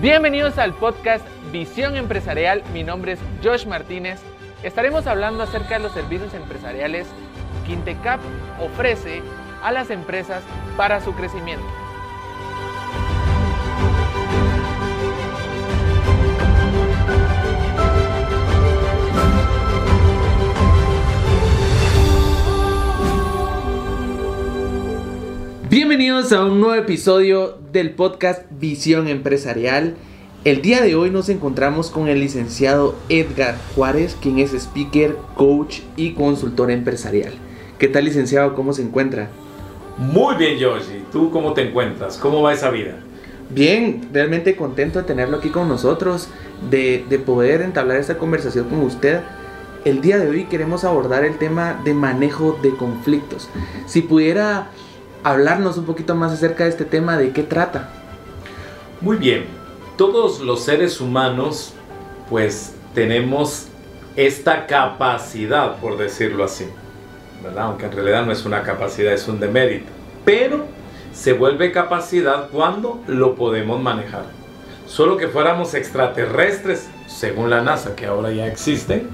Bienvenidos 0.00 0.58
al 0.58 0.74
podcast 0.74 1.26
Visión 1.50 1.96
Empresarial. 1.96 2.62
Mi 2.74 2.84
nombre 2.84 3.12
es 3.12 3.18
Josh 3.42 3.66
Martínez. 3.66 4.20
Estaremos 4.62 5.06
hablando 5.06 5.42
acerca 5.42 5.78
de 5.78 5.84
los 5.84 5.92
servicios 5.92 6.34
empresariales 6.34 7.06
que 7.66 7.72
Intecap 7.72 8.20
ofrece 8.60 9.22
a 9.62 9.72
las 9.72 9.88
empresas 9.88 10.42
para 10.76 11.00
su 11.00 11.14
crecimiento. 11.14 11.64
Bienvenidos 25.76 26.32
a 26.32 26.42
un 26.42 26.58
nuevo 26.58 26.74
episodio 26.74 27.58
del 27.70 27.90
podcast 27.90 28.44
Visión 28.58 29.08
Empresarial. 29.08 29.94
El 30.42 30.62
día 30.62 30.80
de 30.80 30.94
hoy 30.94 31.10
nos 31.10 31.28
encontramos 31.28 31.90
con 31.90 32.08
el 32.08 32.18
licenciado 32.18 32.94
Edgar 33.10 33.58
Juárez, 33.74 34.16
quien 34.22 34.38
es 34.38 34.54
speaker, 34.54 35.18
coach 35.34 35.80
y 35.94 36.12
consultor 36.12 36.70
empresarial. 36.70 37.34
¿Qué 37.78 37.88
tal 37.88 38.06
licenciado? 38.06 38.54
¿Cómo 38.54 38.72
se 38.72 38.80
encuentra? 38.80 39.28
Muy 39.98 40.36
bien, 40.36 40.56
Yoshi. 40.56 41.04
¿Tú 41.12 41.30
cómo 41.30 41.52
te 41.52 41.68
encuentras? 41.68 42.16
¿Cómo 42.16 42.40
va 42.40 42.54
esa 42.54 42.70
vida? 42.70 42.96
Bien, 43.50 44.08
realmente 44.14 44.56
contento 44.56 45.00
de 45.00 45.04
tenerlo 45.04 45.36
aquí 45.36 45.50
con 45.50 45.68
nosotros, 45.68 46.30
de, 46.70 47.04
de 47.06 47.18
poder 47.18 47.60
entablar 47.60 47.98
esta 47.98 48.16
conversación 48.16 48.70
con 48.70 48.80
usted. 48.80 49.20
El 49.84 50.00
día 50.00 50.16
de 50.16 50.26
hoy 50.26 50.44
queremos 50.44 50.84
abordar 50.84 51.26
el 51.26 51.36
tema 51.36 51.82
de 51.84 51.92
manejo 51.92 52.58
de 52.62 52.70
conflictos. 52.70 53.50
Si 53.84 54.00
pudiera 54.00 54.70
hablarnos 55.26 55.76
un 55.76 55.86
poquito 55.86 56.14
más 56.14 56.32
acerca 56.32 56.64
de 56.64 56.70
este 56.70 56.84
tema, 56.84 57.16
¿de 57.16 57.32
qué 57.32 57.42
trata? 57.42 57.88
Muy 59.00 59.16
bien. 59.16 59.46
Todos 59.96 60.40
los 60.40 60.62
seres 60.62 61.00
humanos, 61.00 61.72
pues 62.30 62.74
tenemos 62.94 63.66
esta 64.14 64.66
capacidad, 64.66 65.78
por 65.78 65.98
decirlo 65.98 66.44
así, 66.44 66.66
¿verdad? 67.42 67.64
Aunque 67.64 67.86
en 67.86 67.92
realidad 67.92 68.24
no 68.24 68.30
es 68.30 68.44
una 68.44 68.62
capacidad, 68.62 69.12
es 69.12 69.26
un 69.26 69.40
demérito. 69.40 69.86
Pero 70.24 70.64
se 71.12 71.32
vuelve 71.32 71.72
capacidad 71.72 72.48
cuando 72.50 73.02
lo 73.08 73.34
podemos 73.34 73.82
manejar. 73.82 74.26
Solo 74.86 75.16
que 75.16 75.26
fuéramos 75.26 75.74
extraterrestres, 75.74 76.88
según 77.08 77.50
la 77.50 77.62
NASA, 77.62 77.96
que 77.96 78.06
ahora 78.06 78.30
ya 78.30 78.46
existen, 78.46 79.08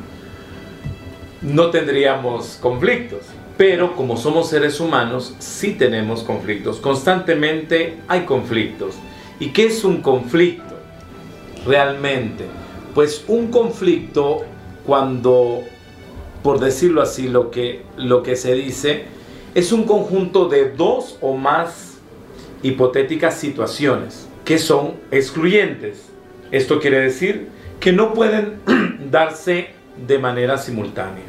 no 1.43 1.71
tendríamos 1.71 2.59
conflictos. 2.61 3.21
Pero 3.57 3.95
como 3.97 4.17
somos 4.17 4.49
seres 4.49 4.81
humanos, 4.81 5.35
sí 5.39 5.73
tenemos 5.73 6.23
conflictos. 6.23 6.79
Constantemente 6.79 7.99
hay 8.09 8.23
conflictos. 8.23 8.95
¿Y 9.39 9.49
qué 9.51 9.67
es 9.67 9.85
un 9.85 10.01
conflicto? 10.01 10.75
Realmente. 11.67 12.45
Pues 12.95 13.25
un 13.29 13.49
conflicto 13.49 14.45
cuando, 14.87 15.63
por 16.43 16.61
decirlo 16.61 17.03
así, 17.03 17.29
lo 17.29 17.51
que, 17.51 17.83
lo 17.97 18.23
que 18.23 18.37
se 18.37 18.55
dice 18.55 19.05
es 19.55 19.73
un 19.73 19.85
conjunto 19.85 20.49
de 20.49 20.71
dos 20.71 21.19
o 21.21 21.37
más 21.37 21.99
hipotéticas 22.63 23.39
situaciones 23.39 24.29
que 24.45 24.59
son 24.59 24.95
excluyentes. 25.11 26.07
Esto 26.51 26.81
quiere 26.81 27.01
decir 27.01 27.49
que 27.81 27.93
no 27.93 28.15
pueden 28.15 28.61
darse 29.11 29.69
de 29.97 30.19
manera 30.19 30.59
simultánea. 30.59 31.25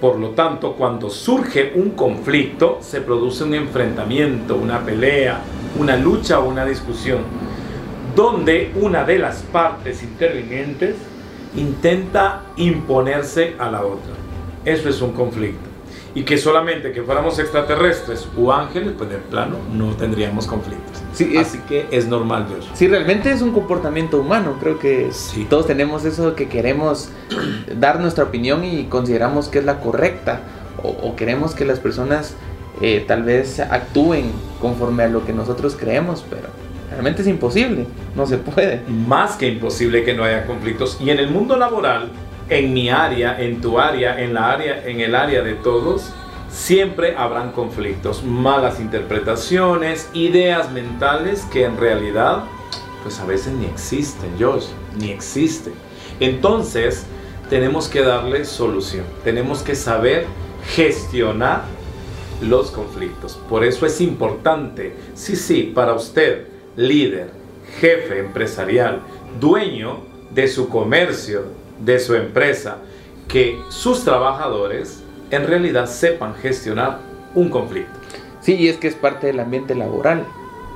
Por 0.00 0.18
lo 0.18 0.30
tanto, 0.30 0.72
cuando 0.72 1.10
surge 1.10 1.72
un 1.76 1.90
conflicto, 1.90 2.78
se 2.80 3.00
produce 3.00 3.44
un 3.44 3.54
enfrentamiento, 3.54 4.56
una 4.56 4.80
pelea, 4.80 5.40
una 5.78 5.96
lucha 5.96 6.40
o 6.40 6.48
una 6.48 6.64
discusión, 6.64 7.20
donde 8.16 8.72
una 8.74 9.04
de 9.04 9.18
las 9.18 9.42
partes 9.42 10.02
intervinientes 10.02 10.96
intenta 11.56 12.42
imponerse 12.56 13.54
a 13.58 13.70
la 13.70 13.82
otra. 13.82 14.12
Eso 14.64 14.88
es 14.88 15.00
un 15.00 15.12
conflicto. 15.12 15.68
Y 16.14 16.24
que 16.24 16.36
solamente 16.36 16.92
que 16.92 17.02
fuéramos 17.02 17.38
extraterrestres 17.38 18.28
o 18.36 18.52
ángeles, 18.52 18.94
pues 18.98 19.08
de 19.08 19.18
plano 19.18 19.56
no 19.72 19.94
tendríamos 19.94 20.46
conflictos. 20.46 20.81
Sí, 21.12 21.30
es- 21.36 21.48
Así 21.48 21.58
que 21.68 21.86
es 21.90 22.06
normal 22.06 22.46
ver. 22.48 22.60
Sí, 22.74 22.88
realmente 22.88 23.30
es 23.30 23.42
un 23.42 23.52
comportamiento 23.52 24.18
humano. 24.20 24.56
Creo 24.60 24.78
que 24.78 25.08
Sí. 25.12 25.46
todos 25.48 25.66
tenemos 25.66 26.04
eso 26.04 26.34
que 26.34 26.48
queremos 26.48 27.10
dar 27.78 28.00
nuestra 28.00 28.24
opinión 28.24 28.64
y 28.64 28.84
consideramos 28.84 29.48
que 29.48 29.58
es 29.58 29.64
la 29.64 29.80
correcta. 29.80 30.40
O, 30.82 30.88
o 30.88 31.16
queremos 31.16 31.54
que 31.54 31.64
las 31.64 31.78
personas 31.80 32.34
eh, 32.80 33.04
tal 33.06 33.22
vez 33.22 33.60
actúen 33.60 34.32
conforme 34.60 35.04
a 35.04 35.08
lo 35.08 35.24
que 35.24 35.32
nosotros 35.32 35.76
creemos, 35.78 36.24
pero 36.28 36.48
realmente 36.90 37.22
es 37.22 37.28
imposible. 37.28 37.86
No 38.16 38.26
se 38.26 38.38
puede. 38.38 38.80
más 38.88 39.36
que 39.36 39.46
imposible 39.48 40.02
que 40.04 40.14
no 40.14 40.24
haya 40.24 40.46
conflictos. 40.46 40.96
Y 41.00 41.10
en 41.10 41.18
el 41.18 41.28
mundo 41.30 41.56
laboral, 41.56 42.08
en 42.48 42.72
mi 42.72 42.88
área, 42.90 43.40
en 43.40 43.60
tu 43.60 43.78
área, 43.78 44.20
en 44.20 44.34
la 44.34 44.50
área, 44.52 44.84
en 44.86 45.00
el 45.00 45.14
área 45.14 45.42
de 45.42 45.52
todos, 45.54 46.12
siempre 46.52 47.16
habrán 47.16 47.52
conflictos, 47.52 48.22
malas 48.22 48.78
interpretaciones, 48.78 50.10
ideas 50.12 50.70
mentales 50.70 51.42
que 51.50 51.64
en 51.64 51.78
realidad, 51.78 52.44
pues 53.02 53.18
a 53.18 53.24
veces 53.24 53.54
ni 53.54 53.64
existen, 53.64 54.30
Josh, 54.38 54.66
ni 54.98 55.10
existen. 55.10 55.72
Entonces, 56.20 57.06
tenemos 57.48 57.88
que 57.88 58.02
darle 58.02 58.44
solución. 58.44 59.04
Tenemos 59.24 59.62
que 59.62 59.74
saber 59.74 60.26
gestionar 60.74 61.62
los 62.42 62.70
conflictos. 62.70 63.38
Por 63.48 63.64
eso 63.64 63.86
es 63.86 64.00
importante, 64.00 64.94
sí, 65.14 65.36
sí, 65.36 65.72
para 65.74 65.94
usted, 65.94 66.46
líder, 66.76 67.30
jefe 67.80 68.18
empresarial, 68.18 69.00
dueño 69.40 70.00
de 70.30 70.48
su 70.48 70.68
comercio, 70.68 71.44
de 71.80 71.98
su 71.98 72.14
empresa, 72.14 72.78
que 73.26 73.58
sus 73.70 74.04
trabajadores 74.04 75.01
en 75.36 75.46
realidad 75.46 75.86
sepan 75.86 76.34
gestionar 76.34 76.98
un 77.34 77.48
conflicto. 77.48 77.92
Sí, 78.40 78.54
y 78.54 78.68
es 78.68 78.76
que 78.76 78.88
es 78.88 78.94
parte 78.94 79.26
del 79.28 79.40
ambiente 79.40 79.74
laboral. 79.74 80.24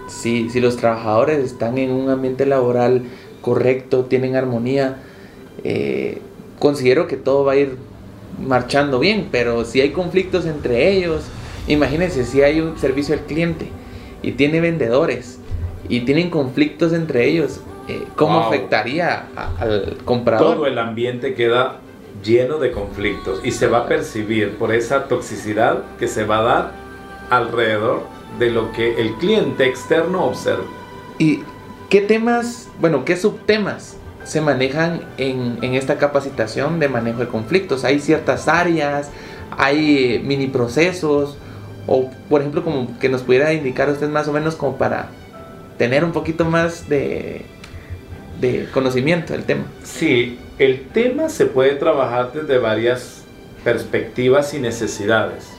Si, 0.08 0.50
si 0.50 0.60
los 0.60 0.76
trabajadores 0.76 1.38
están 1.38 1.78
en 1.78 1.90
un 1.90 2.08
ambiente 2.10 2.46
laboral 2.46 3.02
correcto, 3.40 4.04
tienen 4.04 4.36
armonía, 4.36 4.96
eh, 5.64 6.20
considero 6.58 7.06
que 7.06 7.16
todo 7.16 7.44
va 7.44 7.52
a 7.52 7.56
ir 7.56 7.76
marchando 8.46 8.98
bien, 8.98 9.28
pero 9.30 9.64
si 9.64 9.80
hay 9.80 9.90
conflictos 9.90 10.46
entre 10.46 10.90
ellos, 10.92 11.24
imagínense 11.68 12.24
si 12.24 12.42
hay 12.42 12.60
un 12.60 12.78
servicio 12.78 13.14
al 13.14 13.20
cliente 13.22 13.66
y 14.22 14.32
tiene 14.32 14.60
vendedores 14.60 15.38
y 15.88 16.00
tienen 16.00 16.30
conflictos 16.30 16.92
entre 16.92 17.26
ellos, 17.26 17.60
eh, 17.88 18.02
¿cómo 18.16 18.38
Wow. 18.38 18.48
afectaría 18.48 19.26
a- 19.36 19.50
al 19.60 19.96
comprador? 20.04 20.54
Todo 20.56 20.66
el 20.66 20.78
ambiente 20.78 21.34
queda 21.34 21.80
lleno 22.26 22.58
de 22.58 22.72
conflictos 22.72 23.40
y 23.44 23.52
se 23.52 23.68
va 23.68 23.78
a 23.78 23.86
percibir 23.86 24.56
por 24.56 24.74
esa 24.74 25.04
toxicidad 25.04 25.84
que 25.98 26.08
se 26.08 26.24
va 26.24 26.38
a 26.38 26.42
dar 26.42 26.72
alrededor 27.30 28.02
de 28.38 28.50
lo 28.50 28.72
que 28.72 29.00
el 29.00 29.14
cliente 29.14 29.64
externo 29.66 30.24
observa. 30.24 30.64
¿Y 31.18 31.42
qué 31.88 32.00
temas, 32.00 32.68
bueno, 32.80 33.04
qué 33.04 33.16
subtemas 33.16 33.96
se 34.24 34.40
manejan 34.40 35.02
en, 35.16 35.58
en 35.62 35.74
esta 35.74 35.98
capacitación 35.98 36.80
de 36.80 36.88
manejo 36.88 37.20
de 37.20 37.28
conflictos? 37.28 37.84
¿Hay 37.84 38.00
ciertas 38.00 38.48
áreas? 38.48 39.10
¿Hay 39.56 40.14
eh, 40.14 40.22
mini 40.22 40.48
procesos? 40.48 41.38
O, 41.86 42.10
por 42.28 42.40
ejemplo, 42.40 42.64
como 42.64 42.98
que 42.98 43.08
nos 43.08 43.22
pudiera 43.22 43.52
indicar 43.52 43.88
usted 43.88 44.08
más 44.08 44.26
o 44.26 44.32
menos 44.32 44.56
como 44.56 44.76
para 44.76 45.08
tener 45.78 46.04
un 46.04 46.12
poquito 46.12 46.44
más 46.44 46.88
de, 46.88 47.46
de 48.40 48.68
conocimiento 48.72 49.32
del 49.32 49.44
tema. 49.44 49.64
Sí, 49.84 50.38
el 50.58 50.88
tema 50.88 51.28
se 51.28 51.44
puede 51.44 51.74
trabajar 51.74 52.32
desde 52.32 52.58
varias 52.58 53.24
perspectivas 53.62 54.54
y 54.54 54.58
necesidades. 54.58 55.52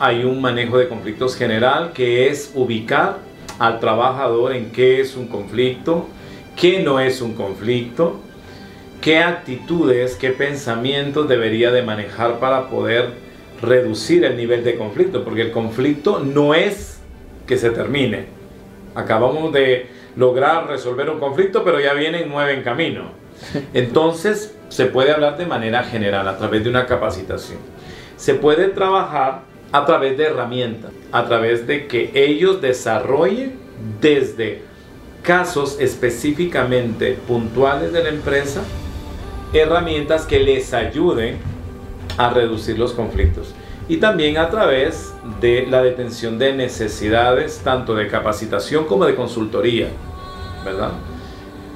Hay 0.00 0.24
un 0.24 0.40
manejo 0.40 0.78
de 0.78 0.88
conflictos 0.88 1.36
general 1.36 1.92
que 1.92 2.28
es 2.28 2.50
ubicar 2.54 3.18
al 3.60 3.78
trabajador 3.78 4.54
en 4.54 4.72
qué 4.72 5.00
es 5.00 5.16
un 5.16 5.28
conflicto, 5.28 6.08
qué 6.56 6.82
no 6.82 6.98
es 6.98 7.20
un 7.22 7.34
conflicto, 7.34 8.20
qué 9.00 9.18
actitudes, 9.18 10.16
qué 10.16 10.30
pensamientos 10.30 11.28
debería 11.28 11.70
de 11.70 11.82
manejar 11.82 12.40
para 12.40 12.68
poder 12.68 13.10
reducir 13.62 14.24
el 14.24 14.36
nivel 14.36 14.64
de 14.64 14.76
conflicto, 14.76 15.24
porque 15.24 15.42
el 15.42 15.52
conflicto 15.52 16.20
no 16.20 16.54
es 16.54 17.00
que 17.46 17.56
se 17.56 17.70
termine. 17.70 18.26
Acabamos 18.96 19.52
de 19.52 19.86
lograr 20.16 20.66
resolver 20.66 21.08
un 21.08 21.20
conflicto, 21.20 21.62
pero 21.64 21.78
ya 21.78 21.94
vienen 21.94 22.28
nueve 22.28 22.54
en 22.54 22.62
camino. 22.62 23.17
Entonces, 23.74 24.54
se 24.68 24.86
puede 24.86 25.12
hablar 25.12 25.38
de 25.38 25.46
manera 25.46 25.82
general, 25.84 26.28
a 26.28 26.36
través 26.36 26.64
de 26.64 26.70
una 26.70 26.86
capacitación. 26.86 27.58
Se 28.16 28.34
puede 28.34 28.68
trabajar 28.68 29.42
a 29.72 29.84
través 29.86 30.16
de 30.16 30.24
herramientas, 30.24 30.90
a 31.12 31.26
través 31.26 31.66
de 31.66 31.86
que 31.86 32.10
ellos 32.14 32.60
desarrollen 32.60 33.58
desde 34.00 34.62
casos 35.22 35.76
específicamente 35.80 37.18
puntuales 37.26 37.92
de 37.92 38.02
la 38.02 38.08
empresa, 38.08 38.62
herramientas 39.52 40.26
que 40.26 40.40
les 40.40 40.72
ayuden 40.72 41.38
a 42.16 42.30
reducir 42.30 42.78
los 42.78 42.92
conflictos. 42.92 43.54
Y 43.88 43.98
también 43.98 44.36
a 44.36 44.50
través 44.50 45.14
de 45.40 45.66
la 45.66 45.82
detención 45.82 46.38
de 46.38 46.52
necesidades, 46.52 47.60
tanto 47.64 47.94
de 47.94 48.08
capacitación 48.08 48.84
como 48.84 49.06
de 49.06 49.14
consultoría, 49.14 49.88
¿verdad? 50.64 50.92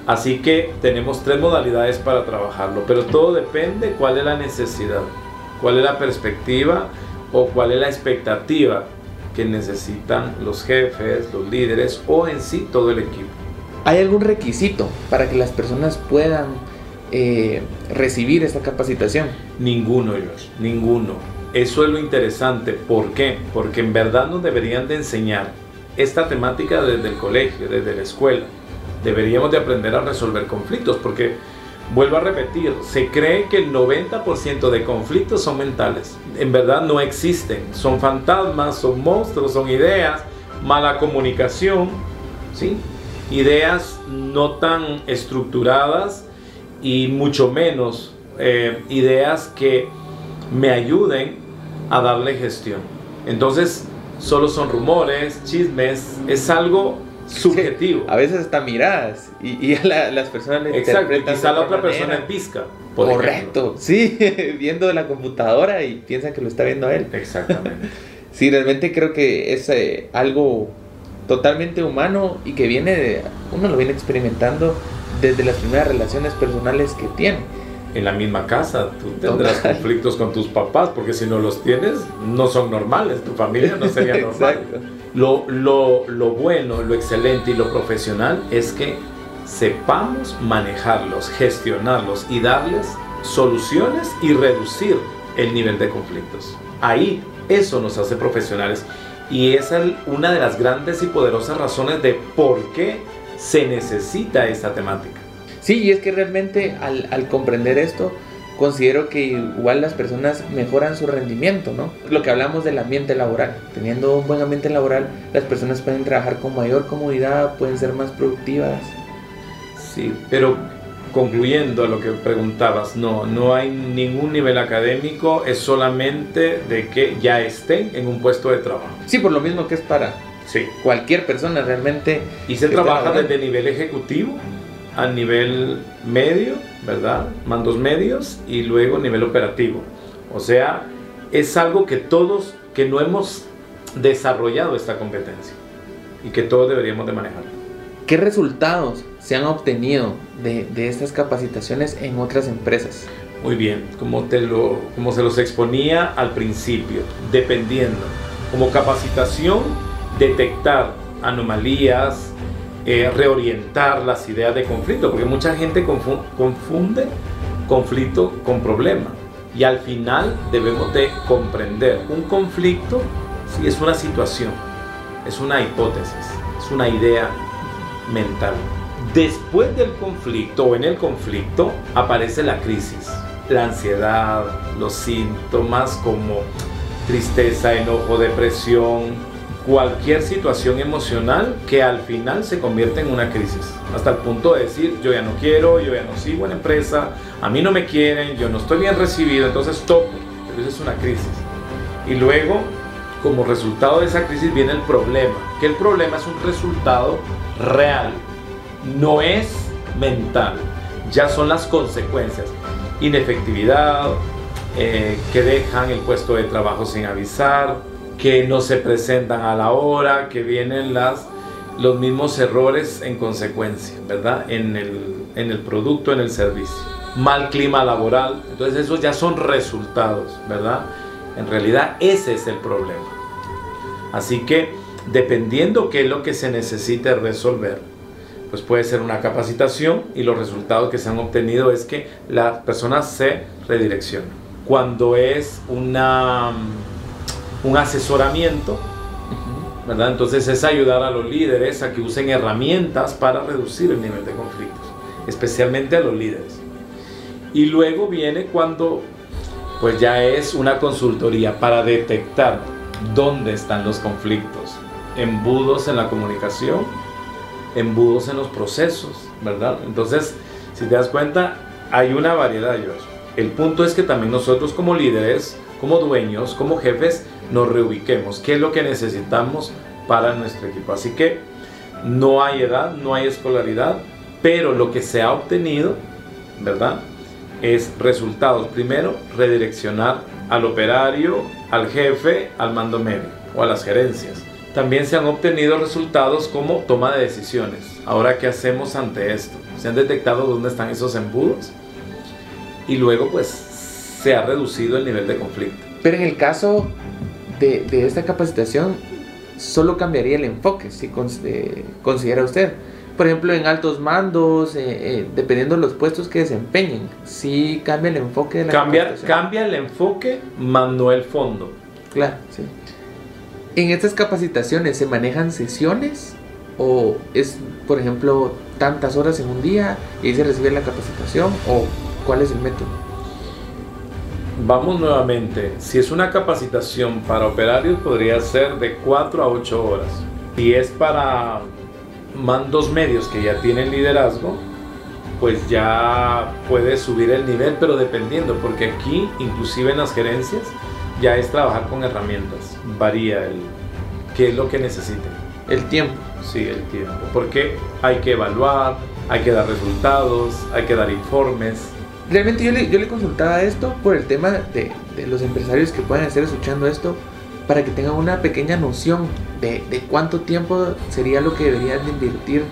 Así 0.07 0.39
que 0.39 0.73
tenemos 0.83 1.23
tres 1.23 1.39
modalidades 1.39 1.99
para 1.99 2.25
trabajarlo, 2.25 2.83
pero 2.87 3.05
todo 3.05 3.33
depende 3.33 3.95
cuál 3.99 4.19
es 4.19 4.25
la 4.25 4.37
necesidad, 4.37 5.03
cuál 5.61 5.79
es 5.79 5.85
la 5.85 5.99
perspectiva 5.99 6.89
o 7.33 7.47
cuál 7.47 7.73
es 7.73 7.81
la 7.81 7.89
expectativa 7.89 8.85
que 9.35 9.45
necesitan 9.45 10.35
los 10.45 10.65
jefes, 10.65 11.33
los 11.33 11.49
líderes 11.49 12.03
o 12.07 12.27
en 12.27 12.41
sí 12.41 12.69
todo 12.71 12.91
el 12.91 12.99
equipo. 12.99 13.29
¿Hay 13.85 13.99
algún 13.99 14.21
requisito 14.21 14.89
para 15.09 15.29
que 15.31 15.37
las 15.37 15.51
personas 15.51 15.97
puedan 15.97 16.47
eh, 17.11 17.63
recibir 17.93 18.45
esta 18.45 18.61
capacitación? 18.61 19.29
Ninguno, 19.59 20.13
Josh, 20.13 20.49
ninguno. 20.59 21.15
Eso 21.53 21.85
es 21.85 21.91
lo 21.91 21.99
interesante. 21.99 22.73
¿Por 22.73 23.13
qué? 23.13 23.39
Porque 23.53 23.81
en 23.81 23.93
verdad 23.93 24.29
nos 24.29 24.43
deberían 24.43 24.89
de 24.89 24.97
enseñar 24.97 25.53
esta 25.97 26.29
temática 26.29 26.83
desde 26.83 27.09
el 27.09 27.17
colegio, 27.17 27.69
desde 27.69 27.95
la 27.95 28.03
escuela. 28.03 28.47
Deberíamos 29.03 29.51
de 29.51 29.59
aprender 29.59 29.95
a 29.95 30.01
resolver 30.01 30.47
conflictos 30.47 30.99
porque, 31.03 31.37
vuelvo 31.95 32.17
a 32.17 32.21
repetir, 32.21 32.75
se 32.83 33.09
cree 33.09 33.49
que 33.49 33.59
el 33.59 33.73
90% 33.73 34.71
de 34.71 34.85
conflictos 34.85 35.43
son 35.43 35.59
mentales. 35.59 36.17
En 36.39 36.53
verdad 36.53 36.83
no 36.83 37.01
existen. 37.01 37.75
Son 37.75 38.01
fantasmas, 38.01 38.79
son 38.79 39.03
monstruos, 39.03 39.53
son 39.53 39.69
ideas, 39.69 40.23
mala 40.63 40.99
comunicación, 40.99 41.91
¿sí? 42.55 42.77
ideas 43.31 43.99
no 44.09 44.53
tan 44.53 45.03
estructuradas 45.07 46.27
y 46.83 47.09
mucho 47.09 47.51
menos 47.51 48.15
eh, 48.39 48.85
ideas 48.89 49.53
que 49.57 49.89
me 50.53 50.71
ayuden 50.71 51.39
a 51.91 52.01
darle 52.01 52.35
gestión. 52.35 52.81
Entonces, 53.27 53.87
solo 54.19 54.49
son 54.49 54.69
rumores, 54.71 55.43
chismes, 55.45 56.21
es 56.27 56.51
algo 56.51 56.99
subjetivo. 57.27 58.05
a 58.09 58.17
veces 58.17 58.41
hasta 58.41 58.61
miradas 58.61 59.31
y, 59.43 59.75
a 59.75 60.11
las 60.11 60.29
personas 60.29 60.63
le 60.63 60.79
Exacto, 60.79 61.15
y 61.15 61.23
quizá 61.23 61.53
la 61.53 61.61
otra 61.61 61.81
persona 61.81 62.17
en 62.17 62.27
pizca. 62.27 62.65
Correcto, 62.95 63.77
sí, 63.79 64.19
viendo 64.59 64.93
la 64.93 65.07
computadora 65.07 65.83
y 65.83 65.97
piensa 65.97 66.33
que 66.33 66.41
lo 66.41 66.49
está 66.49 66.65
viendo 66.65 66.89
a 66.89 66.95
él. 66.95 67.07
Exactamente. 67.13 67.89
sí, 68.33 68.51
realmente 68.51 68.93
creo 68.93 69.13
que 69.13 69.53
es 69.55 69.69
eh, 69.69 70.09
algo 70.13 70.69
totalmente 71.27 71.83
humano 71.83 72.39
y 72.45 72.53
que 72.53 72.67
viene 72.67 72.95
de, 72.95 73.23
uno 73.53 73.69
lo 73.69 73.77
viene 73.77 73.93
experimentando 73.93 74.75
desde 75.21 75.45
las 75.45 75.57
primeras 75.57 75.89
relaciones 75.89 76.35
personales 76.35 76.93
que 76.93 77.07
tiene. 77.17 77.39
En 77.95 78.05
la 78.05 78.13
misma 78.13 78.47
casa, 78.47 78.91
tú 79.01 79.11
tendrás 79.21 79.59
conflictos 79.59 80.17
con 80.17 80.33
tus 80.33 80.49
papás, 80.49 80.91
porque 80.95 81.13
si 81.13 81.27
no 81.27 81.39
los 81.39 81.63
tienes, 81.63 82.01
no 82.27 82.47
son 82.47 82.71
normales, 82.71 83.23
tu 83.23 83.33
familia 83.33 83.77
no 83.77 83.89
sería 83.89 84.17
normal. 84.23 84.61
Lo, 85.15 85.45
lo, 85.49 86.09
lo 86.09 86.31
bueno, 86.31 86.83
lo 86.83 86.95
excelente 86.95 87.51
y 87.51 87.55
lo 87.55 87.71
profesional 87.71 88.43
es 88.51 88.73
que 88.73 88.97
sepamos 89.45 90.37
manejarlos, 90.41 91.29
gestionarlos 91.29 92.27
y 92.31 92.41
darles 92.41 92.89
soluciones 93.23 94.11
y 94.23 94.33
reducir 94.33 94.97
el 95.37 95.53
nivel 95.53 95.79
de 95.79 95.89
conflictos. 95.89 96.57
Ahí 96.81 97.23
eso 97.49 97.81
nos 97.81 97.99
hace 97.99 98.17
profesionales 98.17 98.85
y 99.31 99.55
esa 99.55 99.85
es 99.85 99.93
una 100.07 100.33
de 100.33 100.41
las 100.41 100.59
grandes 100.59 101.03
y 101.03 101.07
poderosas 101.07 101.57
razones 101.57 102.03
de 102.03 102.19
por 102.37 102.61
qué 102.73 103.01
se 103.37 103.67
necesita 103.67 104.47
esta 104.47 104.75
temática. 104.75 105.22
Sí, 105.63 105.79
y 105.79 105.93
es 105.93 106.01
que 106.01 106.11
realmente 106.11 106.75
al, 106.81 107.29
comprender 107.29 107.79
esto, 107.79 108.13
considero 108.59 109.09
que 109.09 109.21
igual 109.21 109.81
las 109.81 109.95
personas 109.95 110.43
mejoran 110.51 110.97
su 110.97 111.07
rendimiento, 111.07 111.73
¿no? 111.73 111.93
Lo 112.11 112.23
que 112.23 112.31
hablamos 112.31 112.65
del 112.65 112.79
ambiente 112.79 113.15
laboral. 113.15 113.57
Teniendo 113.73 114.19
un 114.19 114.27
buen 114.27 114.43
ambiente 114.43 114.69
laboral, 114.71 115.09
las 115.33 115.45
personas 115.45 115.81
pueden 115.81 116.05
trabajar 116.05 116.39
con 116.39 116.57
mayor 116.57 116.89
comodidad, 116.89 117.57
pueden 117.59 117.79
ser 117.79 117.93
más 117.93 118.11
productivas. 118.11 118.81
Sí, 119.95 120.13
pero 120.29 120.57
concluyendo 121.13 121.85
a 121.85 121.89
lo 121.89 122.01
que 122.01 122.11
preguntabas, 122.11 122.97
no, 122.97 123.25
no 123.25 123.55
hay 123.55 123.71
ningún 123.71 124.33
nivel 124.33 124.59
académico, 124.59 125.45
es 125.47 125.59
solamente 125.59 126.61
de 126.69 126.89
que 126.89 127.17
ya 127.21 127.41
estén 127.41 127.91
en 127.95 128.09
un 128.09 128.21
puesto 128.21 128.51
de 128.51 128.59
trabajo. 128.59 128.89
Sí, 129.07 129.19
por 129.19 129.31
lo 129.31 129.41
mismo 129.41 129.69
que 129.69 129.77
es 129.77 129.81
para 129.81 130.15
sí. 130.47 130.67
cualquier 130.83 131.25
persona 131.25 131.63
realmente. 131.63 132.23
Y 132.49 132.57
se 132.57 132.69
trabaja 132.69 133.13
desde 133.13 133.39
nivel 133.39 133.69
ejecutivo 133.69 134.39
a 134.97 135.07
nivel 135.07 135.79
medio, 136.07 136.55
¿verdad? 136.87 137.29
Mandos 137.47 137.77
medios 137.77 138.41
y 138.47 138.63
luego 138.63 138.99
nivel 138.99 139.23
operativo. 139.23 139.83
O 140.35 140.41
sea, 140.41 140.87
es 141.31 141.57
algo 141.57 141.87
que 141.87 141.97
todos, 141.97 142.55
que 142.75 142.89
no 142.89 143.01
hemos 143.01 143.47
desarrollado 143.97 144.77
esta 144.77 144.99
competencia 144.99 145.55
y 146.25 146.31
que 146.31 146.43
todos 146.43 146.69
deberíamos 146.69 147.07
de 147.07 147.13
manejar. 147.13 147.43
¿Qué 148.07 148.17
resultados 148.17 149.05
se 149.21 149.37
han 149.37 149.45
obtenido 149.45 150.15
de, 150.43 150.89
estas 150.89 151.13
capacitaciones 151.13 151.97
en 152.01 152.19
otras 152.19 152.49
empresas? 152.49 153.07
Muy 153.43 153.57
bien, 153.57 153.85
como, 153.99 154.25
te 154.25 154.41
lo, 154.41 154.79
como 154.95 155.13
se 155.13 155.23
los 155.23 155.39
exponía 155.39 156.13
al 156.17 156.31
principio, 156.31 157.03
dependiendo. 157.31 157.99
Como 158.51 158.71
capacitación, 158.71 159.63
detectar 160.19 160.93
anomalías, 161.23 162.32
eh, 162.85 163.11
reorientar 163.15 164.03
las 164.03 164.29
ideas 164.29 164.55
de 164.55 164.65
conflicto, 164.65 165.11
porque 165.11 165.25
mucha 165.25 165.55
gente 165.55 165.85
confunde 165.85 167.07
conflicto 167.69 168.33
con 168.45 168.61
problema. 168.61 169.11
Y 169.55 169.65
al 169.65 169.81
final 169.81 170.35
debemos 170.51 170.93
de 170.95 171.11
comprender, 171.29 172.01
un 172.09 172.23
conflicto 172.23 173.03
si 173.57 173.67
es 173.67 173.81
una 173.81 173.95
situación, 173.95 174.51
es 175.27 175.39
una 175.39 175.61
hipótesis, 175.61 176.15
es 176.59 176.71
una 176.71 176.89
idea 176.89 177.29
mental. 178.13 178.55
Después 179.15 179.77
del 179.77 179.93
conflicto 179.95 180.65
o 180.65 180.77
en 180.77 180.85
el 180.85 180.97
conflicto 180.97 181.71
aparece 181.95 182.43
la 182.43 182.61
crisis, 182.61 183.11
la 183.49 183.65
ansiedad, 183.65 184.45
los 184.79 184.95
síntomas 184.95 185.93
como 186.03 186.41
tristeza, 187.07 187.75
enojo, 187.75 188.17
depresión, 188.17 189.15
cualquier 189.67 190.23
situación 190.23 190.81
emocional 190.81 191.57
que 191.69 191.83
al 191.83 192.01
final 192.01 192.45
se 192.45 192.59
convierte 192.59 193.01
en 193.01 193.13
una 193.13 193.31
crisis. 193.31 193.73
Hasta 193.95 194.11
el 194.11 194.17
punto 194.17 194.55
de 194.55 194.65
decir, 194.65 194.99
yo 195.03 195.13
ya 195.13 195.23
no 195.23 195.33
quiero, 195.41 195.81
yo 195.81 195.95
ya 195.95 196.03
no 196.03 196.17
sigo 196.17 196.47
en 196.47 196.53
empresa, 196.53 197.11
a 197.41 197.49
mí 197.49 197.63
no 197.63 197.71
me 197.71 197.87
quieren, 197.87 198.37
yo 198.37 198.49
no 198.49 198.59
estoy 198.59 198.79
bien 198.79 198.97
recibido, 198.97 199.47
entonces 199.47 199.81
toco. 199.87 200.11
Pero 200.49 200.69
eso 200.69 200.77
es 200.77 200.81
una 200.81 200.95
crisis. 200.95 201.29
Y 202.07 202.15
luego, 202.15 202.61
como 203.23 203.45
resultado 203.45 204.01
de 204.01 204.07
esa 204.07 204.27
crisis 204.27 204.53
viene 204.53 204.73
el 204.73 204.81
problema, 204.81 205.35
que 205.61 205.67
el 205.67 205.75
problema 205.75 206.17
es 206.17 206.27
un 206.27 206.43
resultado 206.45 207.19
real, 207.59 208.13
no 208.99 209.23
es 209.23 209.71
mental, 209.99 210.57
ya 211.11 211.29
son 211.29 211.49
las 211.49 211.67
consecuencias. 211.67 212.47
Inefectividad, 213.01 214.09
eh, 214.77 215.19
que 215.33 215.43
dejan 215.43 215.91
el 215.91 216.01
puesto 216.01 216.35
de 216.35 216.45
trabajo 216.45 216.85
sin 216.87 217.05
avisar, 217.05 217.77
que 218.23 218.47
no 218.47 218.61
se 218.61 218.77
presentan 218.77 219.41
a 219.41 219.57
la 219.57 219.73
hora, 219.73 220.29
que 220.29 220.45
vienen 220.45 220.95
las, 220.95 221.27
los 221.77 221.99
mismos 221.99 222.39
errores 222.39 223.03
en 223.03 223.19
consecuencia, 223.19 223.97
¿verdad? 224.07 224.49
En 224.49 224.77
el, 224.77 225.25
en 225.35 225.51
el 225.51 225.59
producto, 225.59 226.13
en 226.13 226.21
el 226.21 226.31
servicio. 226.31 226.77
Mal 227.17 227.51
clima 227.51 227.85
laboral, 227.85 228.45
entonces 228.49 228.85
esos 228.85 229.01
ya 229.01 229.13
son 229.13 229.37
resultados, 229.37 230.39
¿verdad? 230.49 230.87
En 231.37 231.49
realidad 231.49 231.97
ese 231.99 232.35
es 232.35 232.47
el 232.47 232.59
problema. 232.59 233.09
Así 234.13 234.47
que 234.47 234.69
dependiendo 235.11 235.91
qué 235.91 236.03
es 236.03 236.07
lo 236.07 236.23
que 236.23 236.33
se 236.33 236.49
necesite 236.49 237.17
resolver, 237.17 237.81
pues 238.51 238.63
puede 238.63 238.85
ser 238.85 239.01
una 239.01 239.21
capacitación 239.21 240.05
y 240.15 240.23
los 240.23 240.39
resultados 240.39 240.91
que 240.91 240.99
se 240.99 241.09
han 241.09 241.19
obtenido 241.19 241.73
es 241.73 241.85
que 241.87 242.07
las 242.29 242.59
personas 242.59 243.11
se 243.11 243.43
redireccionan. 243.67 244.29
Cuando 244.65 245.17
es 245.17 245.61
una, 245.69 246.53
un 247.65 247.77
asesoramiento, 247.77 248.79
¿verdad? 249.87 250.13
Entonces 250.13 250.49
es 250.49 250.65
ayudar 250.65 251.03
a 251.03 251.11
los 251.11 251.27
líderes 251.27 251.83
a 251.83 251.93
que 251.93 252.01
usen 252.01 252.31
herramientas 252.31 253.15
para 253.15 253.41
reducir 253.45 253.91
el 253.91 254.01
nivel 254.01 254.25
de 254.25 254.33
conflictos, 254.33 254.87
especialmente 255.27 255.97
a 255.97 256.01
los 256.01 256.15
líderes. 256.15 256.61
Y 257.55 257.67
luego 257.67 258.09
viene 258.09 258.47
cuando 258.47 259.03
pues 259.81 259.99
ya 259.99 260.23
es 260.23 260.55
una 260.55 260.79
consultoría 260.79 261.59
para 261.59 261.83
detectar 261.83 262.61
dónde 263.15 263.53
están 263.53 263.85
los 263.85 263.99
conflictos, 263.99 264.77
embudos 265.17 265.89
en 265.89 265.97
la 265.97 266.09
comunicación, 266.09 266.87
embudos 267.75 268.29
en 268.29 268.37
los 268.37 268.47
procesos, 268.49 269.29
¿verdad? 269.43 269.79
Entonces, 269.85 270.37
si 270.75 270.87
te 270.87 270.95
das 270.95 271.09
cuenta, 271.09 271.57
hay 271.91 272.13
una 272.13 272.35
variedad, 272.35 272.73
de 272.73 272.85
ellos. 272.85 273.12
El 273.37 273.49
punto 273.49 273.85
es 273.85 273.95
que 273.95 274.03
también 274.03 274.31
nosotros 274.31 274.73
como 274.73 274.95
líderes, 274.95 275.57
como 275.81 275.99
dueños, 275.99 276.55
como 276.55 276.77
jefes, 276.77 277.25
nos 277.51 277.69
reubiquemos. 277.69 278.41
¿Qué 278.41 278.55
es 278.55 278.61
lo 278.61 278.73
que 278.73 278.83
necesitamos 278.83 279.73
para 280.07 280.35
nuestro 280.35 280.69
equipo? 280.69 280.93
Así 280.93 281.15
que 281.15 281.41
no 282.05 282.43
hay 282.45 282.63
edad, 282.63 282.95
no 282.95 283.15
hay 283.15 283.27
escolaridad, 283.27 283.99
pero 284.43 284.73
lo 284.73 284.91
que 284.93 285.01
se 285.01 285.23
ha 285.23 285.33
obtenido, 285.33 285.95
¿verdad? 286.61 287.01
Es 287.63 287.93
resultados. 287.99 288.69
Primero, 288.69 289.15
redireccionar 289.37 290.21
al 290.51 290.67
operario, 290.67 291.43
al 291.71 291.89
jefe, 291.89 292.51
al 292.59 292.75
mando 292.75 292.99
medio 292.99 293.43
o 293.57 293.63
a 293.63 293.67
las 293.67 293.85
gerencias 293.85 294.43
también 294.75 295.07
se 295.07 295.17
han 295.17 295.27
obtenido 295.27 295.77
resultados 295.77 296.49
como 296.49 296.79
toma 296.89 297.15
de 297.15 297.25
decisiones. 297.25 298.01
Ahora, 298.07 298.39
¿qué 298.39 298.47
hacemos 298.47 298.97
ante 298.97 299.35
esto? 299.35 299.59
Se 299.79 299.89
han 299.89 299.95
detectado 299.95 300.47
dónde 300.47 300.71
están 300.71 300.89
esos 300.89 301.15
embudos 301.15 301.73
y 302.89 302.97
luego 302.97 303.31
pues 303.31 303.47
se 303.49 304.35
ha 304.35 304.43
reducido 304.43 304.97
el 304.99 305.05
nivel 305.05 305.27
de 305.27 305.37
conflicto. 305.37 305.85
Pero 306.03 306.17
en 306.17 306.23
el 306.23 306.37
caso 306.37 306.87
de, 307.59 307.81
de 307.89 308.07
esta 308.07 308.25
capacitación, 308.25 308.97
solo 309.63 309.97
cambiaría 309.97 310.37
el 310.37 310.45
enfoque, 310.45 310.91
si 310.91 311.11
eh, 311.45 311.85
considera 312.03 312.45
usted. 312.45 312.73
Por 313.17 313.27
ejemplo, 313.27 313.53
en 313.53 313.67
altos 313.67 314.01
mandos, 314.01 314.75
eh, 314.75 314.85
eh, 314.87 315.27
dependiendo 315.37 315.77
de 315.77 315.83
los 315.83 315.93
puestos 315.93 316.29
que 316.29 316.41
desempeñen, 316.41 317.09
si 317.25 317.83
cambia 317.85 318.11
el 318.11 318.17
enfoque 318.17 318.59
de 318.59 318.65
la 318.67 318.73
cambia, 318.73 319.15
cambia 319.27 319.67
el 319.67 319.75
enfoque, 319.75 320.41
mandó 320.59 321.13
el 321.13 321.23
fondo. 321.23 321.73
Claro, 322.13 322.37
sí. 322.51 322.63
En 323.77 323.91
estas 323.91 324.15
capacitaciones 324.15 324.97
se 324.97 325.07
manejan 325.07 325.53
sesiones 325.53 326.35
o 326.79 327.17
es, 327.35 327.59
por 327.87 328.01
ejemplo, 328.01 328.55
tantas 328.79 329.17
horas 329.17 329.39
en 329.41 329.49
un 329.49 329.63
día 329.63 329.99
y 330.23 330.35
se 330.35 330.43
recibe 330.43 330.71
la 330.71 330.81
capacitación 330.81 331.53
o 331.69 331.85
cuál 332.27 332.43
es 332.43 332.51
el 332.51 332.61
método. 332.61 332.89
Vamos 334.65 335.01
nuevamente, 335.01 335.75
si 335.79 335.99
es 335.99 336.11
una 336.11 336.31
capacitación 336.31 337.21
para 337.21 337.47
operarios 337.47 337.99
podría 338.01 338.41
ser 338.41 338.79
de 338.79 338.97
4 338.97 339.43
a 339.43 339.49
8 339.49 339.85
horas. 339.85 340.23
Si 340.57 340.75
es 340.75 340.89
para 340.89 341.63
mandos 342.37 342.91
medios 342.91 343.29
que 343.29 343.43
ya 343.43 343.61
tienen 343.61 343.91
liderazgo, 343.91 344.57
pues 345.41 345.69
ya 345.69 346.53
puede 346.69 346.97
subir 346.97 347.31
el 347.31 347.47
nivel, 347.47 347.77
pero 347.81 347.97
dependiendo, 347.97 348.55
porque 348.57 348.93
aquí, 348.93 349.29
inclusive 349.41 349.91
en 349.91 349.99
las 349.99 350.15
gerencias, 350.15 350.63
ya 351.21 351.37
es 351.37 351.51
trabajar 351.51 351.89
con 351.89 352.05
herramientas. 352.05 352.77
Varía 352.99 353.47
el 353.47 353.57
qué 354.37 354.51
es 354.51 354.55
lo 354.55 354.69
que 354.69 354.79
necesiten. 354.79 355.33
El 355.69 355.85
tiempo. 355.89 356.15
Sí, 356.43 356.69
el 356.69 356.83
tiempo. 356.85 357.13
Porque 357.33 357.77
hay 358.03 358.17
que 358.17 358.33
evaluar, 358.33 358.97
hay 359.29 359.41
que 359.41 359.53
dar 359.53 359.67
resultados, 359.67 360.55
hay 360.73 360.85
que 360.85 360.95
dar 360.95 361.11
informes. 361.11 361.89
Realmente 362.33 362.65
yo 362.65 362.73
le, 362.73 363.09
consultaba 363.09 363.61
esto 363.63 363.95
por 364.03 364.17
el 364.17 364.25
tema 364.27 364.51
de, 364.73 364.91
los 365.27 365.43
empresarios 365.43 365.93
que 365.93 366.01
puedan 366.01 366.25
estar 366.25 366.43
escuchando 366.43 366.87
esto, 366.87 367.15
para 367.69 367.85
que 367.85 367.91
tengan 367.91 368.15
una 368.15 368.41
pequeña 368.41 368.79
noción 368.79 369.29
de, 369.61 370.03
cuánto 370.11 370.41
tiempo 370.41 370.95
sería 371.11 371.43
lo 371.43 371.55
que 371.55 371.65
deberían 371.65 372.03
de 372.07 372.13
invertir 372.13 372.65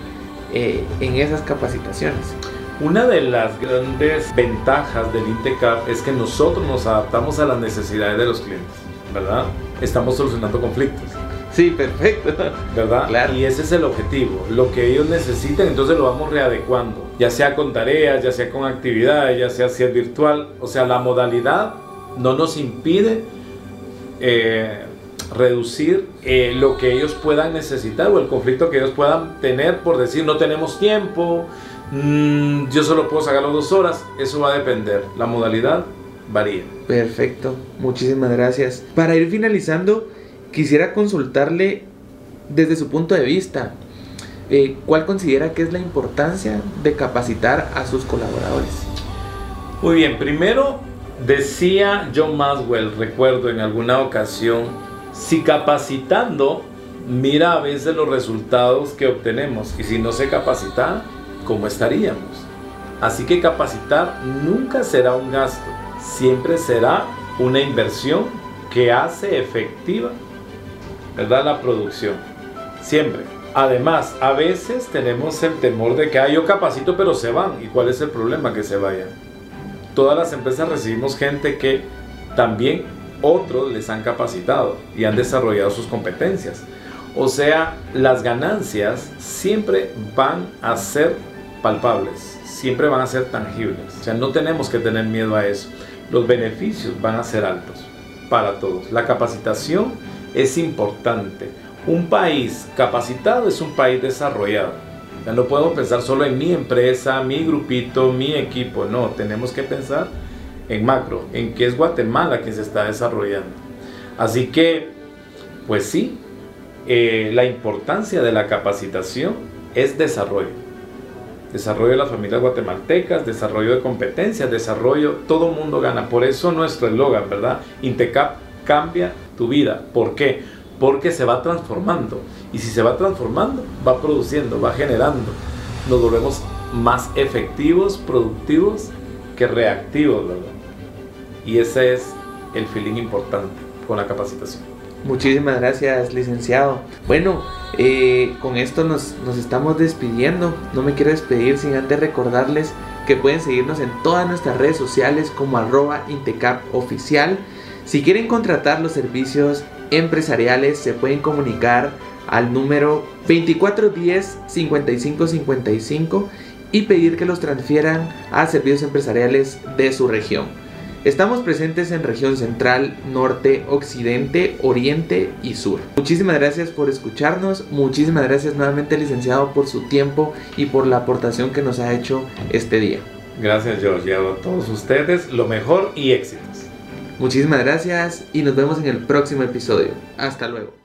eh, 0.51 0.83
en 0.99 1.15
esas 1.15 1.41
capacitaciones. 1.41 2.33
Una 2.79 3.05
de 3.05 3.21
las 3.21 3.61
grandes 3.61 4.35
ventajas 4.35 5.13
del 5.13 5.27
INTECAP 5.27 5.87
es 5.87 6.01
que 6.01 6.11
nosotros 6.11 6.65
nos 6.65 6.87
adaptamos 6.87 7.37
a 7.37 7.45
las 7.45 7.59
necesidades 7.59 8.17
de 8.17 8.25
los 8.25 8.41
clientes, 8.41 8.73
¿verdad? 9.13 9.45
Estamos 9.79 10.17
solucionando 10.17 10.59
conflictos. 10.59 11.20
Sí, 11.53 11.71
perfecto. 11.71 12.33
¿Verdad? 12.75 13.07
Claro. 13.07 13.33
Y 13.33 13.45
ese 13.45 13.63
es 13.63 13.71
el 13.71 13.83
objetivo. 13.83 14.45
Lo 14.49 14.71
que 14.71 14.91
ellos 14.91 15.09
necesiten, 15.09 15.67
entonces 15.67 15.97
lo 15.97 16.05
vamos 16.05 16.31
readecuando. 16.31 17.11
Ya 17.19 17.29
sea 17.29 17.55
con 17.55 17.73
tareas, 17.73 18.23
ya 18.23 18.31
sea 18.31 18.49
con 18.49 18.65
actividades, 18.65 19.39
ya 19.39 19.49
sea 19.49 19.69
si 19.69 19.83
es 19.83 19.93
virtual. 19.93 20.49
O 20.59 20.67
sea, 20.67 20.85
la 20.85 20.99
modalidad 20.99 21.73
no 22.17 22.35
nos 22.35 22.57
impide 22.57 23.23
eh, 24.19 24.85
reducir 25.35 26.07
eh, 26.23 26.53
lo 26.55 26.77
que 26.77 26.93
ellos 26.93 27.13
puedan 27.13 27.53
necesitar 27.53 28.09
o 28.09 28.19
el 28.19 28.27
conflicto 28.27 28.69
que 28.69 28.77
ellos 28.77 28.91
puedan 28.91 29.39
tener 29.39 29.79
por 29.79 29.97
decir 29.97 30.25
no 30.25 30.35
tenemos 30.37 30.77
tiempo, 30.77 31.45
mm, 31.91 32.69
yo 32.69 32.83
solo 32.83 33.07
puedo 33.07 33.23
sacarlo 33.23 33.51
dos 33.51 33.71
horas. 33.71 34.03
Eso 34.19 34.39
va 34.39 34.53
a 34.53 34.57
depender. 34.57 35.03
La 35.17 35.25
modalidad 35.25 35.85
varía. 36.31 36.63
Perfecto. 36.87 37.55
Muchísimas 37.79 38.31
gracias. 38.31 38.83
Para 38.95 39.15
ir 39.15 39.29
finalizando 39.29 40.07
quisiera 40.51 40.93
consultarle 40.93 41.83
desde 42.49 42.75
su 42.75 42.89
punto 42.89 43.15
de 43.15 43.23
vista, 43.23 43.73
eh, 44.49 44.75
¿cuál 44.85 45.05
considera 45.05 45.53
que 45.53 45.61
es 45.61 45.71
la 45.71 45.79
importancia 45.79 46.61
de 46.83 46.93
capacitar 46.93 47.71
a 47.75 47.85
sus 47.85 48.03
colaboradores? 48.03 48.83
Muy 49.81 49.95
bien, 49.95 50.17
primero 50.17 50.79
decía 51.25 52.11
John 52.13 52.35
Maswell, 52.35 52.95
recuerdo 52.97 53.49
en 53.49 53.59
alguna 53.59 53.99
ocasión, 53.99 54.65
si 55.13 55.41
capacitando, 55.41 56.63
mira 57.07 57.53
a 57.53 57.61
veces 57.61 57.95
los 57.95 58.09
resultados 58.09 58.89
que 58.91 59.07
obtenemos 59.07 59.73
y 59.79 59.83
si 59.83 59.99
no 59.99 60.11
se 60.11 60.29
capacita, 60.29 61.03
¿cómo 61.45 61.67
estaríamos? 61.67 62.45
Así 62.99 63.23
que 63.23 63.41
capacitar 63.41 64.21
nunca 64.43 64.83
será 64.83 65.15
un 65.15 65.31
gasto, 65.31 65.65
siempre 65.99 66.57
será 66.57 67.05
una 67.39 67.59
inversión 67.61 68.25
que 68.71 68.91
hace 68.91 69.39
efectiva 69.39 70.11
¿verdad? 71.15 71.45
La 71.45 71.61
producción. 71.61 72.15
Siempre. 72.81 73.21
Además, 73.53 74.15
a 74.21 74.31
veces 74.31 74.87
tenemos 74.87 75.43
el 75.43 75.55
temor 75.59 75.95
de 75.95 76.09
que 76.09 76.19
ah, 76.19 76.29
yo 76.29 76.45
capacito 76.45 76.95
pero 76.95 77.13
se 77.13 77.31
van. 77.31 77.61
¿Y 77.61 77.67
cuál 77.67 77.89
es 77.89 77.99
el 78.01 78.09
problema? 78.09 78.53
Que 78.53 78.63
se 78.63 78.77
vayan. 78.77 79.09
Todas 79.93 80.17
las 80.17 80.31
empresas 80.31 80.69
recibimos 80.69 81.17
gente 81.17 81.57
que 81.57 81.81
también 82.35 82.85
otros 83.21 83.71
les 83.71 83.89
han 83.89 84.03
capacitado 84.03 84.77
y 84.95 85.03
han 85.03 85.15
desarrollado 85.15 85.69
sus 85.69 85.85
competencias. 85.85 86.63
O 87.15 87.27
sea, 87.27 87.75
las 87.93 88.23
ganancias 88.23 89.11
siempre 89.19 89.91
van 90.15 90.47
a 90.61 90.77
ser 90.77 91.17
palpables, 91.61 92.39
siempre 92.45 92.87
van 92.87 93.01
a 93.01 93.07
ser 93.07 93.25
tangibles. 93.25 93.97
O 93.99 94.03
sea, 94.03 94.13
no 94.13 94.29
tenemos 94.29 94.69
que 94.69 94.79
tener 94.79 95.05
miedo 95.05 95.35
a 95.35 95.45
eso. 95.45 95.69
Los 96.09 96.25
beneficios 96.25 96.99
van 97.01 97.15
a 97.15 97.23
ser 97.23 97.43
altos 97.43 97.85
para 98.29 98.59
todos. 98.59 98.91
La 98.91 99.05
capacitación 99.05 99.93
es 100.33 100.57
importante. 100.57 101.49
Un 101.87 102.07
país 102.07 102.67
capacitado 102.77 103.47
es 103.47 103.59
un 103.61 103.75
país 103.75 104.01
desarrollado. 104.01 104.73
Ya 105.25 105.33
no 105.33 105.45
podemos 105.45 105.73
pensar 105.73 106.01
solo 106.01 106.25
en 106.25 106.37
mi 106.37 106.51
empresa, 106.51 107.23
mi 107.23 107.43
grupito, 107.45 108.11
mi 108.11 108.33
equipo. 108.33 108.85
No, 108.85 109.07
tenemos 109.09 109.51
que 109.51 109.63
pensar 109.63 110.07
en 110.69 110.85
macro, 110.85 111.25
en 111.33 111.53
que 111.53 111.65
es 111.65 111.77
Guatemala 111.77 112.41
que 112.41 112.53
se 112.53 112.61
está 112.61 112.85
desarrollando. 112.85 113.49
Así 114.17 114.47
que, 114.47 114.89
pues 115.67 115.85
sí, 115.85 116.17
eh, 116.87 117.31
la 117.33 117.45
importancia 117.45 118.21
de 118.21 118.31
la 118.31 118.47
capacitación 118.47 119.33
es 119.75 119.97
desarrollo. 119.97 120.49
Desarrollo 121.53 121.91
de 121.91 121.97
las 121.97 122.09
familias 122.09 122.41
guatemaltecas, 122.41 123.25
desarrollo 123.25 123.75
de 123.75 123.81
competencias, 123.81 124.49
desarrollo, 124.49 125.19
todo 125.27 125.51
mundo 125.51 125.81
gana. 125.81 126.07
Por 126.07 126.23
eso 126.23 126.51
nuestro 126.51 126.87
eslogan, 126.87 127.29
¿verdad? 127.29 127.59
Intecap 127.81 128.37
cambia 128.63 129.11
tu 129.41 129.47
vida. 129.47 129.85
¿Por 129.91 130.13
qué? 130.13 130.43
Porque 130.79 131.11
se 131.11 131.25
va 131.25 131.41
transformando. 131.41 132.21
Y 132.53 132.59
si 132.59 132.69
se 132.69 132.83
va 132.83 132.95
transformando, 132.95 133.63
va 133.87 133.99
produciendo, 133.99 134.61
va 134.61 134.71
generando. 134.73 135.31
Nos 135.89 135.99
volvemos 135.99 136.43
más 136.71 137.09
efectivos, 137.15 137.97
productivos 137.97 138.89
que 139.35 139.47
reactivos, 139.47 140.27
¿verdad? 140.27 140.51
Y 141.43 141.57
ese 141.57 141.95
es 141.95 142.13
el 142.53 142.67
feeling 142.67 142.97
importante 142.97 143.55
con 143.87 143.97
la 143.97 144.05
capacitación. 144.05 144.61
Muchísimas 145.05 145.59
gracias, 145.59 146.13
licenciado. 146.13 146.77
Bueno, 147.07 147.41
eh, 147.79 148.35
con 148.43 148.57
esto 148.57 148.83
nos, 148.83 149.15
nos 149.25 149.39
estamos 149.39 149.79
despidiendo. 149.79 150.53
No 150.75 150.83
me 150.83 150.93
quiero 150.93 151.09
despedir 151.09 151.57
sin 151.57 151.73
antes 151.73 151.99
recordarles 151.99 152.73
que 153.07 153.15
pueden 153.15 153.41
seguirnos 153.41 153.79
en 153.79 153.89
todas 154.03 154.27
nuestras 154.27 154.59
redes 154.59 154.77
sociales 154.77 155.31
como 155.35 155.57
arroba 155.57 156.03
Intecap 156.09 156.61
oficial. 156.75 157.39
Si 157.85 158.01
quieren 158.01 158.27
contratar 158.27 158.81
los 158.81 158.91
servicios 158.91 159.63
empresariales, 159.89 160.79
se 160.79 160.93
pueden 160.93 161.19
comunicar 161.19 161.91
al 162.27 162.53
número 162.53 163.05
2410 163.27 164.37
5555 164.47 166.29
y 166.71 166.83
pedir 166.83 167.17
que 167.17 167.25
los 167.25 167.39
transfieran 167.39 168.09
a 168.31 168.47
servicios 168.47 168.83
empresariales 168.83 169.59
de 169.77 169.91
su 169.91 170.07
región. 170.07 170.45
Estamos 171.03 171.39
presentes 171.39 171.91
en 171.91 172.03
región 172.03 172.37
central, 172.37 172.95
norte, 173.11 173.65
occidente, 173.67 174.55
oriente 174.61 175.31
y 175.41 175.55
sur. 175.55 175.79
Muchísimas 175.97 176.37
gracias 176.37 176.69
por 176.69 176.89
escucharnos, 176.89 177.65
muchísimas 177.71 178.25
gracias 178.25 178.55
nuevamente 178.55 178.99
licenciado 178.99 179.51
por 179.51 179.67
su 179.67 179.87
tiempo 179.89 180.33
y 180.57 180.67
por 180.67 180.85
la 180.85 180.97
aportación 180.97 181.49
que 181.49 181.63
nos 181.63 181.79
ha 181.79 181.91
hecho 181.93 182.23
este 182.51 182.79
día. 182.79 182.99
Gracias 183.41 183.79
George, 183.81 184.13
a 184.13 184.19
todos 184.43 184.69
ustedes 184.69 185.33
lo 185.33 185.47
mejor 185.47 185.91
y 185.95 186.11
éxitos. 186.11 186.60
Muchísimas 187.21 187.59
gracias 187.59 188.23
y 188.33 188.41
nos 188.41 188.55
vemos 188.55 188.79
en 188.79 188.87
el 188.87 188.97
próximo 188.97 189.43
episodio. 189.43 189.89
Hasta 190.17 190.47
luego. 190.47 190.80